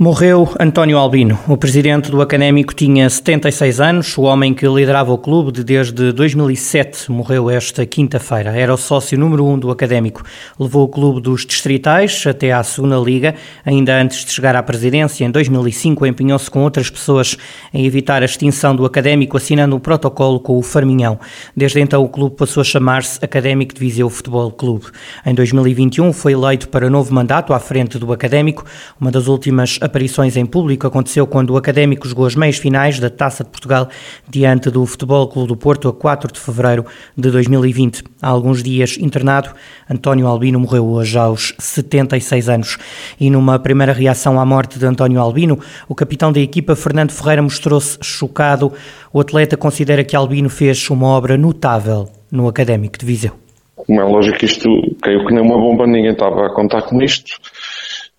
[0.00, 1.36] Morreu António Albino.
[1.48, 4.16] O presidente do Académico tinha 76 anos.
[4.16, 8.56] O homem que liderava o clube desde 2007 morreu esta quinta-feira.
[8.56, 10.22] Era o sócio número um do Académico.
[10.56, 13.34] Levou o clube dos distritais até à segunda liga.
[13.66, 17.36] Ainda antes de chegar à presidência, em 2005, empenhou-se com outras pessoas
[17.74, 21.18] em evitar a extinção do Académico, assinando um protocolo com o Farminhão.
[21.56, 24.84] Desde então, o clube passou a chamar-se Académico de Viseu Futebol Clube.
[25.26, 28.64] Em 2021, foi eleito para novo mandato à frente do Académico,
[29.00, 33.08] uma das últimas aparições em público aconteceu quando o Académico jogou as meias finais da
[33.08, 33.88] Taça de Portugal
[34.28, 36.84] diante do Futebol Clube do Porto a 4 de fevereiro
[37.16, 38.04] de 2020.
[38.20, 39.50] Há alguns dias internado,
[39.90, 42.78] António Albino morreu hoje aos 76 anos.
[43.18, 47.42] E numa primeira reação à morte de António Albino, o capitão da equipa, Fernando Ferreira,
[47.42, 48.72] mostrou-se chocado.
[49.10, 53.32] O atleta considera que Albino fez uma obra notável no Académico de Viseu.
[53.74, 54.68] Como é lógico, isto
[55.00, 57.32] caiu que nem uma bomba, ninguém estava a contar com isto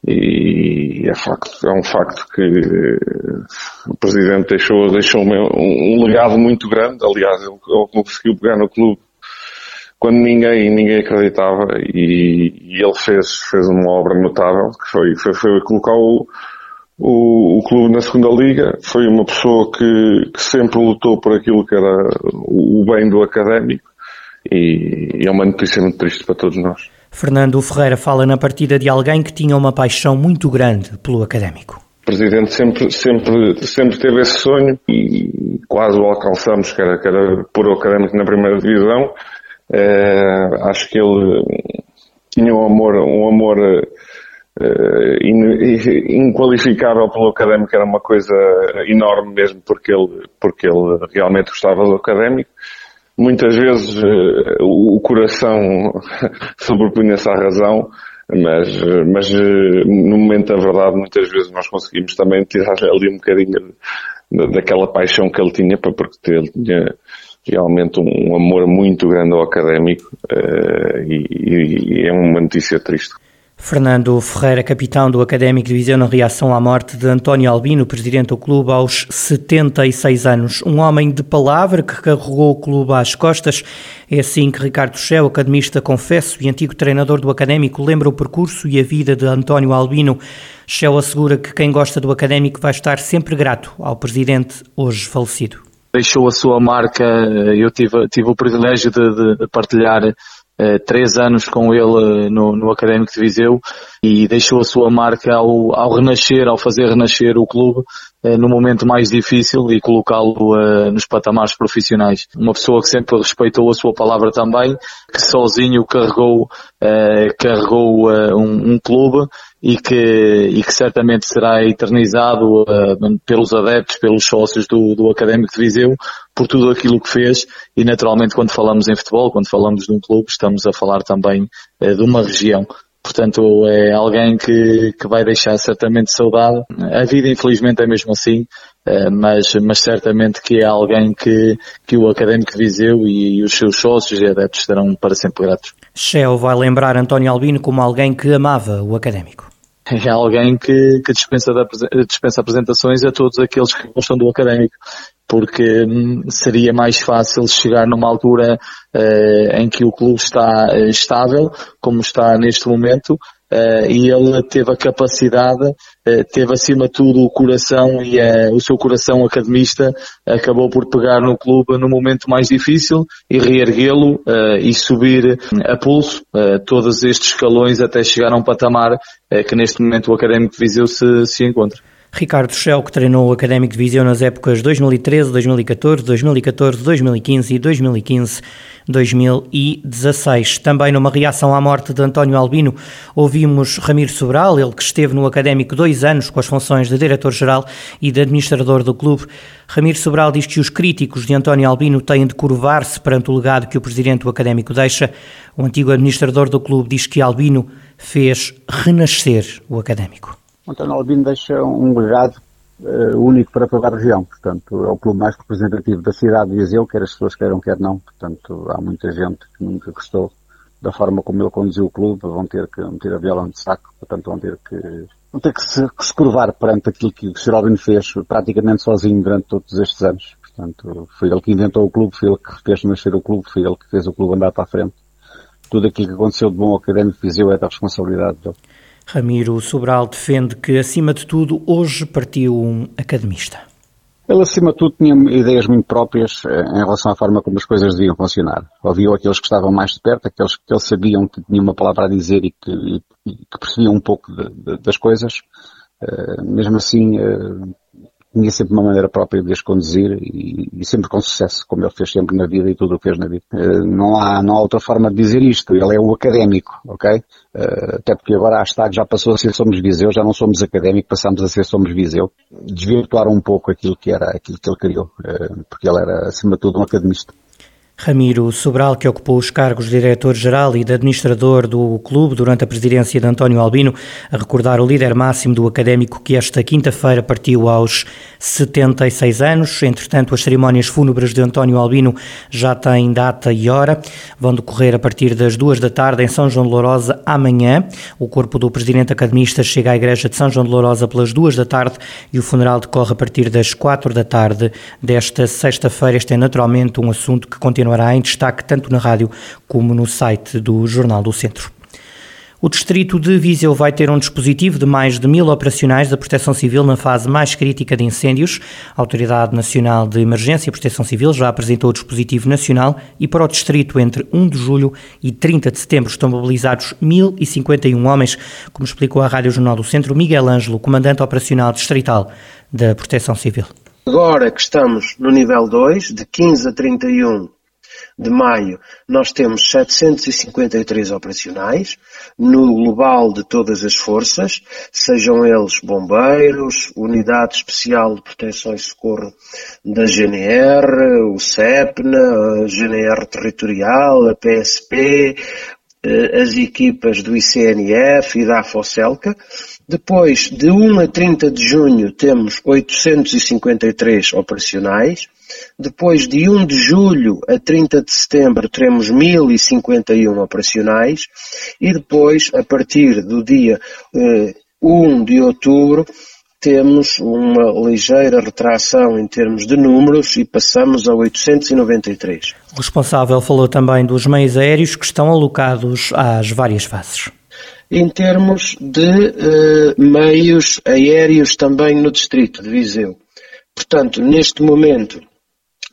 [0.08, 2.42] e é, facto, é um facto que
[3.88, 7.58] o Presidente deixou, deixou um, legado muito grande, aliás ele,
[7.92, 9.00] conseguiu pegar no clube
[10.00, 15.33] quando ninguém, ninguém acreditava e, e, ele fez, fez uma obra notável que foi, foi,
[15.33, 16.25] foi colocar o,
[16.97, 21.66] o, o, clube na segunda liga, foi uma pessoa que, que sempre lutou por aquilo
[21.66, 23.89] que era o, o bem do académico
[24.50, 26.89] e, e é uma notícia muito triste para todos nós.
[27.19, 31.83] Fernando Ferreira fala na partida de alguém que tinha uma paixão muito grande pelo académico.
[32.03, 37.05] O Presidente sempre, sempre, sempre teve esse sonho e quase o alcançamos, que era, que
[37.09, 39.13] era pôr o académico na primeira divisão.
[39.69, 41.43] É, acho que ele
[42.31, 48.33] tinha um amor, um amor uh, inqualificável pelo académico, era uma coisa
[48.87, 52.49] enorme mesmo, porque ele, porque ele realmente gostava do académico
[53.19, 55.91] muitas vezes uh, o coração
[56.57, 57.89] sobrepunha-se à razão,
[58.31, 58.81] mas,
[59.11, 63.73] mas uh, no momento da verdade muitas vezes nós conseguimos também tirar ali um bocadinho
[64.53, 66.95] daquela paixão que ele tinha, porque ele tinha
[67.45, 73.15] realmente um, amor muito grande ao académico uh, e, e, e é uma notícia triste.
[73.61, 78.30] Fernando Ferreira, capitão do Académico de Viseu, na reação à morte de António Albino, presidente
[78.30, 80.64] do clube aos 76 anos.
[80.65, 83.61] Um homem de palavra que carregou o clube às costas.
[84.09, 88.67] É assim que Ricardo Cheu, academista, confesso e antigo treinador do Académico, lembra o percurso
[88.67, 90.17] e a vida de António Albino.
[90.65, 95.58] Cheu assegura que quem gosta do Académico vai estar sempre grato ao presidente hoje falecido.
[95.93, 100.02] Deixou a sua marca, eu tive, tive o privilégio de, de partilhar
[100.59, 103.61] eh, três anos com ele eh, no, no Académico de Viseu
[104.03, 107.83] e deixou a sua marca ao, ao renascer, ao fazer renascer o clube
[108.21, 112.27] eh, no momento mais difícil e colocá-lo uh, nos patamares profissionais.
[112.36, 114.75] Uma pessoa que sempre respeitou a sua palavra também,
[115.09, 119.26] que sozinho carregou, uh, carregou uh, um, um, clube
[119.64, 122.65] e que, e que certamente será eternizado
[123.26, 125.95] pelos adeptos, pelos sócios do, do Académico de Viseu,
[126.39, 127.45] por tudo aquilo que fez
[127.76, 131.50] e naturalmente quando falamos em futebol, quando falamos de um clube, estamos a falar também
[131.81, 132.66] de uma região.
[133.04, 136.63] Portanto, é alguém que, que vai deixar certamente saudade.
[136.94, 138.45] A vida, infelizmente, é mesmo assim,
[138.86, 143.54] eh, mas, mas certamente que é alguém que, que o Académico Viseu e, e os
[143.54, 145.74] seus sócios e adeptos estarão para sempre gratos.
[145.94, 149.50] Shell vai lembrar António Albino como alguém que amava o Académico.
[149.92, 151.51] É alguém que, que dispensa,
[152.07, 154.75] dispensa apresentações a todos aqueles que gostam do Académico
[155.29, 158.57] porque hum, seria mais fácil chegar numa altura
[158.95, 164.41] uh, em que o clube está uh, estável, como está neste momento, uh, e ele
[164.50, 165.71] teve a capacidade,
[166.33, 168.17] teve acima de tudo o coração e
[168.51, 169.94] o seu coração academista
[170.25, 174.19] acabou por pegar no clube no momento mais difícil e reerguê-lo
[174.59, 176.23] e subir a pulso
[176.65, 178.97] todos estes escalões até chegar a um patamar
[179.47, 181.79] que neste momento o Académico de Viseu se, se encontra.
[182.12, 187.59] Ricardo Schell, que treinou o Académico de Viseu nas épocas 2013, 2014, 2014, 2015 e
[187.59, 188.41] 2015,
[188.88, 190.57] 2016.
[190.57, 192.75] Também numa reação à morte de António Albino,
[193.15, 197.65] ouvimos Ramiro Sobral, ele que esteve no Académico dois anos com as funções de diretor-geral
[198.01, 199.27] e de administrador do clube.
[199.67, 203.67] Ramiro Sobral diz que os críticos de António Albino têm de curvar-se perante o legado
[203.67, 205.11] que o presidente do Académico deixa.
[205.56, 207.67] O antigo administrador do clube diz que Albino
[207.97, 210.39] fez renascer o Académico.
[210.71, 212.42] António Albino deixa um legado
[212.81, 214.24] uh, único para toda a região.
[214.24, 217.80] Portanto, é o clube mais representativo da cidade de Viseu, quer as pessoas queiram, quer
[217.80, 218.00] não.
[218.00, 220.31] Portanto, há muita gente que nunca gostou
[220.81, 223.94] da forma como ele conduziu o clube, vão ter que meter a viola no saco,
[224.00, 224.77] portanto vão ter que,
[225.31, 227.56] vão ter que se, que se curvar perante aquilo que o Sr.
[227.56, 230.38] Albino fez praticamente sozinho durante todos estes anos.
[230.42, 233.63] Portanto, foi ele que inventou o clube, foi ele que fez nascer o clube, foi
[233.63, 234.94] ele que fez o clube andar para a frente.
[235.69, 238.56] Tudo aquilo que aconteceu de bom ao Académico Viseu é da responsabilidade dele.
[239.11, 243.57] Ramiro Sobral defende que, acima de tudo, hoje partiu um academista.
[244.27, 247.65] Ele, acima de tudo, tinha ideias muito próprias eh, em relação à forma como as
[247.65, 248.69] coisas deviam funcionar.
[248.83, 252.06] Ouviu aqueles que estavam mais de perto, aqueles que eles sabiam que tinham uma palavra
[252.06, 252.71] a dizer e que,
[253.25, 255.39] e que percebiam um pouco de, de, das coisas.
[256.03, 257.75] Uh, mesmo assim, uh,
[258.31, 261.91] tinha sempre uma maneira própria de as conduzir e, e, sempre com sucesso, como ele
[261.91, 263.43] fez sempre na vida e tudo o que fez na vida.
[263.51, 265.75] Uh, não, há, não há outra forma de dizer isto.
[265.75, 267.17] Ele é o académico, ok?
[267.55, 270.61] Uh, até porque agora a hashtag já passou a ser Somos Viseu, já não somos
[270.61, 272.31] académico, passamos a ser Somos Viseu.
[272.51, 276.51] Desvirtuar um pouco aquilo que era, aquilo que ele criou, uh, porque ele era, acima
[276.51, 277.33] de tudo, um academista.
[278.01, 282.67] Ramiro Sobral, que ocupou os cargos de diretor-geral e de administrador do clube durante a
[282.67, 283.93] presidência de António Albino,
[284.31, 288.05] a recordar o líder máximo do académico que esta quinta-feira partiu aos
[288.39, 289.83] 76 anos.
[289.83, 292.15] Entretanto, as cerimónias fúnebres de António Albino
[292.49, 294.01] já têm data e hora.
[294.39, 297.83] Vão decorrer a partir das duas da tarde em São João de Lourosa amanhã.
[298.17, 301.53] O corpo do presidente academista chega à igreja de São João de Lourosa pelas duas
[301.53, 301.97] da tarde
[302.31, 304.71] e o funeral decorre a partir das quatro da tarde
[305.03, 306.15] desta sexta-feira.
[306.15, 309.30] Este é naturalmente um assunto que continua continuará em destaque tanto na rádio
[309.68, 311.71] como no site do Jornal do Centro.
[312.62, 316.53] O distrito de Viseu vai ter um dispositivo de mais de mil operacionais da Proteção
[316.53, 318.59] Civil na fase mais crítica de incêndios.
[318.97, 323.45] A Autoridade Nacional de Emergência e Proteção Civil já apresentou o dispositivo nacional e para
[323.45, 324.92] o distrito entre 1 de julho
[325.24, 328.38] e 30 de setembro estão mobilizados 1.051 homens,
[328.74, 332.30] como explicou a Rádio Jornal do Centro Miguel Ângelo, comandante operacional distrital
[332.74, 333.65] da Proteção Civil.
[334.06, 337.58] Agora que estamos no nível 2, de 15 a 31
[338.19, 338.77] de maio,
[339.07, 341.98] nós temos 753 operacionais,
[342.38, 344.62] no global de todas as forças,
[344.92, 349.33] sejam eles bombeiros, Unidade Especial de Proteção e Socorro
[349.86, 355.38] da GNR, o CEPNA, a GNR Territorial, a PSP,
[356.04, 359.33] eh, as equipas do ICNF e da AFOCELCA.
[359.88, 365.30] Depois, de 1 a 30 de junho, temos 853 operacionais.
[365.81, 371.21] Depois de 1 de julho a 30 de setembro teremos 1051 operacionais
[371.79, 373.79] e depois, a partir do dia
[374.13, 376.05] eh, 1 de outubro,
[376.59, 382.55] temos uma ligeira retração em termos de números e passamos a 893.
[382.73, 387.31] O responsável falou também dos meios aéreos que estão alocados às várias fases.
[387.89, 393.17] Em termos de eh, meios aéreos também no distrito de Viseu.
[393.73, 395.21] Portanto, neste momento,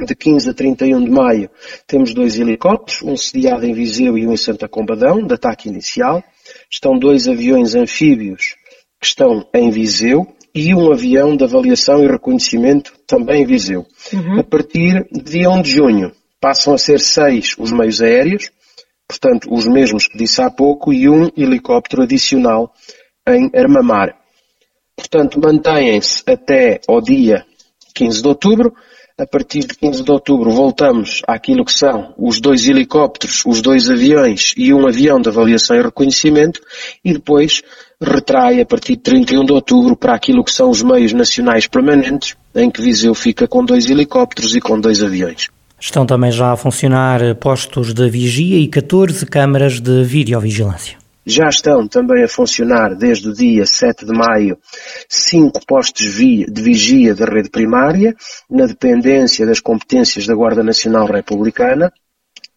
[0.04, 1.50] de 15 a 31 de maio,
[1.86, 6.22] temos dois helicópteros, um sediado em Viseu e um em Santa Combadão, de ataque inicial.
[6.70, 8.54] Estão dois aviões anfíbios
[9.00, 13.86] que estão em Viseu e um avião de avaliação e reconhecimento também em Viseu.
[14.12, 14.40] Uhum.
[14.40, 18.50] A partir de dia 1 de junho, passam a ser seis os meios aéreos,
[19.06, 22.72] portanto, os mesmos que disse há pouco, e um helicóptero adicional
[23.28, 24.16] em Armamar.
[24.96, 27.44] Portanto, mantêm-se até ao dia
[27.94, 28.72] 15 de outubro,
[29.18, 33.88] a partir de 15 de outubro voltamos àquilo que são os dois helicópteros, os dois
[33.88, 36.60] aviões e um avião de avaliação e reconhecimento
[37.02, 37.62] e depois
[37.98, 42.36] retrai a partir de 31 de outubro para aquilo que são os meios nacionais permanentes,
[42.54, 45.48] em que Viseu fica com dois helicópteros e com dois aviões.
[45.80, 50.98] Estão também já a funcionar postos de vigia e 14 câmaras de videovigilância.
[51.28, 54.56] Já estão também a funcionar desde o dia 7 de maio
[55.08, 58.14] cinco postos de vigia da rede primária,
[58.48, 61.92] na dependência das competências da Guarda Nacional Republicana,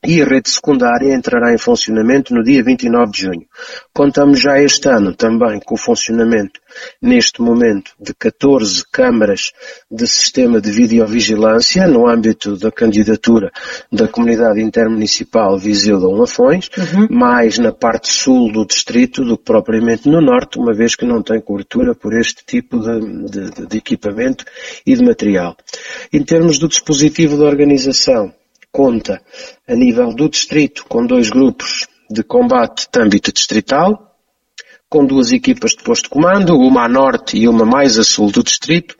[0.05, 3.45] e a rede secundária entrará em funcionamento no dia 29 de junho.
[3.93, 6.59] Contamos já este ano também com o funcionamento,
[7.01, 9.51] neste momento, de 14 câmaras
[9.91, 13.51] de sistema de videovigilância no âmbito da candidatura
[13.91, 17.07] da Comunidade Intermunicipal Viseu Dom Lafões, uhum.
[17.09, 21.21] mais na parte sul do distrito do que propriamente no norte, uma vez que não
[21.21, 24.45] tem cobertura por este tipo de, de, de equipamento
[24.85, 25.57] e de material.
[26.13, 28.33] Em termos do dispositivo de organização,
[28.71, 29.21] conta
[29.67, 34.15] a nível do distrito com dois grupos de combate de âmbito distrital,
[34.89, 38.31] com duas equipas de posto de comando, uma a norte e uma mais a sul
[38.31, 38.97] do distrito,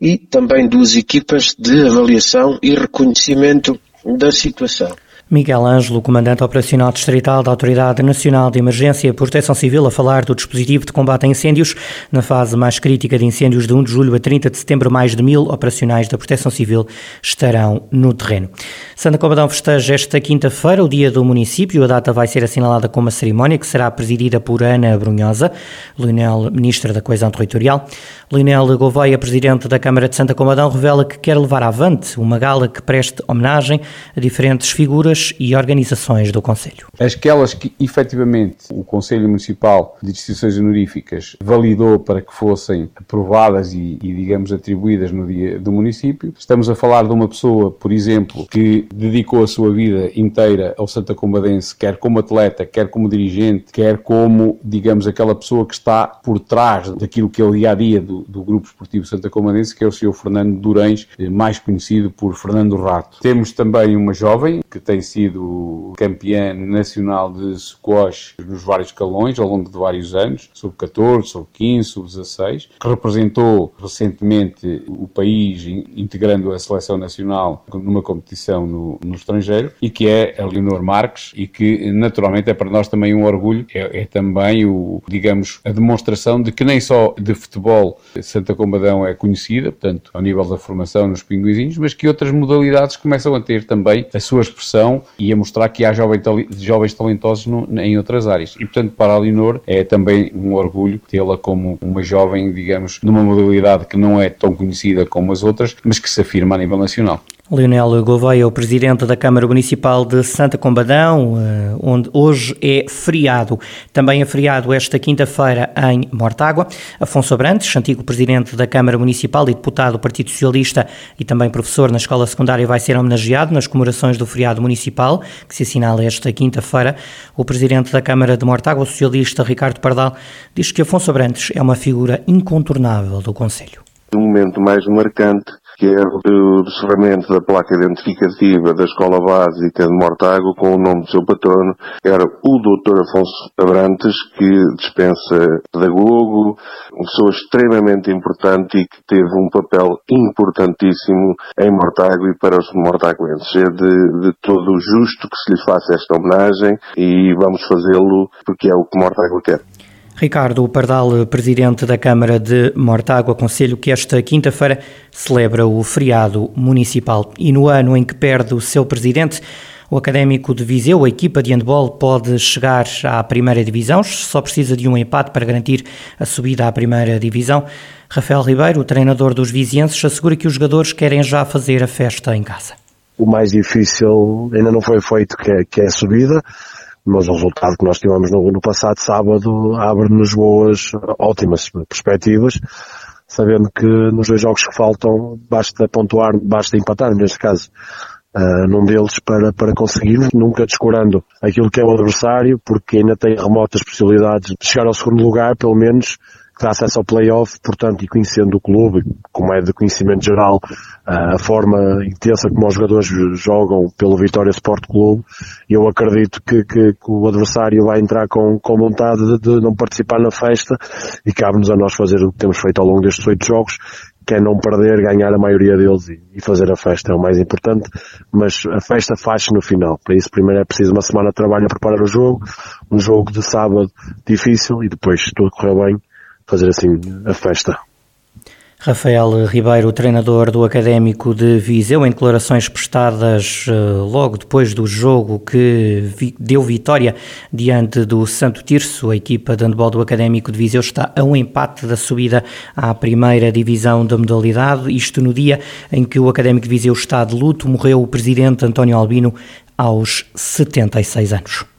[0.00, 4.94] e também duas equipas de avaliação e reconhecimento da situação.
[5.30, 10.22] Miguel Ângelo, comandante operacional distrital da Autoridade Nacional de Emergência e Proteção Civil, a falar
[10.22, 11.74] do dispositivo de combate a incêndios.
[12.12, 15.16] Na fase mais crítica de incêndios de 1 de julho a 30 de setembro, mais
[15.16, 16.86] de mil operacionais da Proteção Civil
[17.22, 18.50] estarão no terreno.
[18.94, 21.82] Santa Combadão festeja esta quinta-feira o dia do município.
[21.82, 25.50] A data vai ser assinalada com uma cerimónia que será presidida por Ana Brunhosa,
[25.98, 27.88] Leonel, Ministra da Coesão Territorial.
[28.34, 32.66] Lionel Gouveia, presidente da Câmara de Santa Comadão, revela que quer levar avante uma gala
[32.66, 33.80] que preste homenagem
[34.16, 36.88] a diferentes figuras e organizações do Conselho.
[36.98, 44.00] Aquelas que efetivamente o Conselho Municipal de Instituições Honoríficas validou para que fossem aprovadas e,
[44.02, 46.34] e, digamos, atribuídas no dia do município.
[46.36, 50.88] Estamos a falar de uma pessoa, por exemplo, que dedicou a sua vida inteira ao
[50.88, 56.08] Santa Comadense, quer como atleta, quer como dirigente, quer como, digamos, aquela pessoa que está
[56.08, 59.74] por trás daquilo que é o dia a dia do, do Grupo Esportivo Santa Comadense,
[59.74, 60.12] que é o Sr.
[60.12, 63.18] Fernando Durães, eh, mais conhecido por Fernando Rato.
[63.20, 69.48] Temos também uma jovem que tem sido campeã nacional de squash nos vários escalões ao
[69.48, 75.64] longo de vários anos, sub-14, sub-15, sub-16, que representou recentemente o país
[75.96, 81.32] integrando a seleção nacional numa competição no, no estrangeiro e que é a Leonor Marques
[81.34, 85.70] e que naturalmente é para nós também um orgulho, é, é também o, digamos, a
[85.70, 90.56] demonstração de que nem só de futebol Santa Combadão é conhecida, portanto, ao nível da
[90.56, 95.32] formação nos pinguizinhos, mas que outras modalidades começam a ter também a sua expressão e
[95.32, 98.54] a mostrar que há jovens, talentosos no, em outras áreas.
[98.56, 103.22] E, portanto, para a Leonor é também um orgulho tê-la como uma jovem, digamos, numa
[103.22, 106.78] modalidade que não é tão conhecida como as outras, mas que se afirma a nível
[106.78, 107.22] nacional.
[107.50, 113.60] Leonel Gouveia o presidente da Câmara Municipal de Santa Combadão, eh, onde hoje é feriado.
[113.92, 116.66] Também é feriado esta quinta-feira em Mortágua.
[116.98, 120.86] Afonso Abrantes, antigo presidente da Câmara Municipal e deputado do Partido Socialista
[121.20, 125.54] e também professor na escola secundária, vai ser homenageado nas comemorações do feriado municipal, que
[125.54, 126.96] se assinala esta quinta-feira.
[127.36, 130.16] O presidente da Câmara de Mortágua, o socialista Ricardo Pardal,
[130.54, 133.82] diz que Afonso Abrantes é uma figura incontornável do Conselho.
[134.14, 139.96] O momento mais marcante que é o descerramento da placa identificativa da Escola Básica de
[139.96, 143.00] Mortágua com o nome do seu patrono, era o Dr.
[143.00, 146.56] Afonso Abrantes, que dispensa pedagogo,
[146.92, 152.70] uma pessoa extremamente importante e que teve um papel importantíssimo em Mortágua e para os
[152.74, 153.54] mortaguenses.
[153.56, 158.68] É de, de todo justo que se lhe faça esta homenagem e vamos fazê-lo porque
[158.68, 159.83] é o que Mortágua quer.
[160.16, 164.78] Ricardo Pardal, presidente da Câmara de Mortágua, aconselho que esta quinta-feira
[165.10, 169.42] celebra o feriado municipal e no ano em que perde o seu presidente,
[169.90, 174.76] o Académico de Viseu, a equipa de handball, pode chegar à primeira divisão, só precisa
[174.76, 175.84] de um empate para garantir
[176.18, 177.64] a subida à primeira divisão.
[178.08, 182.36] Rafael Ribeiro, o treinador dos vizienses, assegura que os jogadores querem já fazer a festa
[182.36, 182.74] em casa.
[183.18, 186.40] O mais difícil ainda não foi feito, que é, que é a subida
[187.04, 192.58] mas o resultado que nós tivemos no, no passado sábado abre-nos boas, ótimas perspectivas,
[193.26, 197.70] sabendo que nos dois jogos que faltam basta pontuar, basta empatar neste caso.
[198.36, 203.16] Uh, num deles para, para conseguirmos, nunca descurando aquilo que é o adversário, porque ainda
[203.16, 206.18] tem remotas possibilidades de chegar ao segundo lugar, pelo menos,
[206.56, 210.60] que dá acesso ao playoff, portanto, e conhecendo o clube, como é de conhecimento geral,
[211.04, 215.24] a forma intensa como os jogadores jogam pelo Vitória Sport Clube,
[215.68, 219.74] eu acredito que, que, que o adversário vai entrar com, com vontade de, de não
[219.74, 220.76] participar na festa
[221.26, 223.76] e cabe-nos a nós fazer o que temos feito ao longo destes oito jogos,
[224.26, 227.38] que é não perder, ganhar a maioria deles e, fazer a festa é o mais
[227.38, 227.90] importante,
[228.32, 229.98] mas a festa faz-se no final.
[230.02, 232.40] Para isso, primeiro é preciso uma semana de trabalho a preparar o jogo,
[232.90, 233.90] um jogo de sábado
[234.26, 235.98] difícil e depois, se tudo correr bem,
[236.46, 236.88] fazer assim
[237.24, 237.78] a festa.
[238.86, 245.38] Rafael Ribeiro, treinador do Académico de Viseu, em declarações prestadas eh, logo depois do jogo
[245.38, 247.14] que deu vitória
[247.50, 251.34] diante do Santo Tirso, a equipa de handball do Académico de Viseu está a um
[251.34, 252.44] empate da subida
[252.76, 255.60] à primeira divisão da modalidade, isto no dia
[255.90, 259.34] em que o Académico de Viseu está de luto, morreu o presidente António Albino
[259.78, 261.73] aos 76 anos.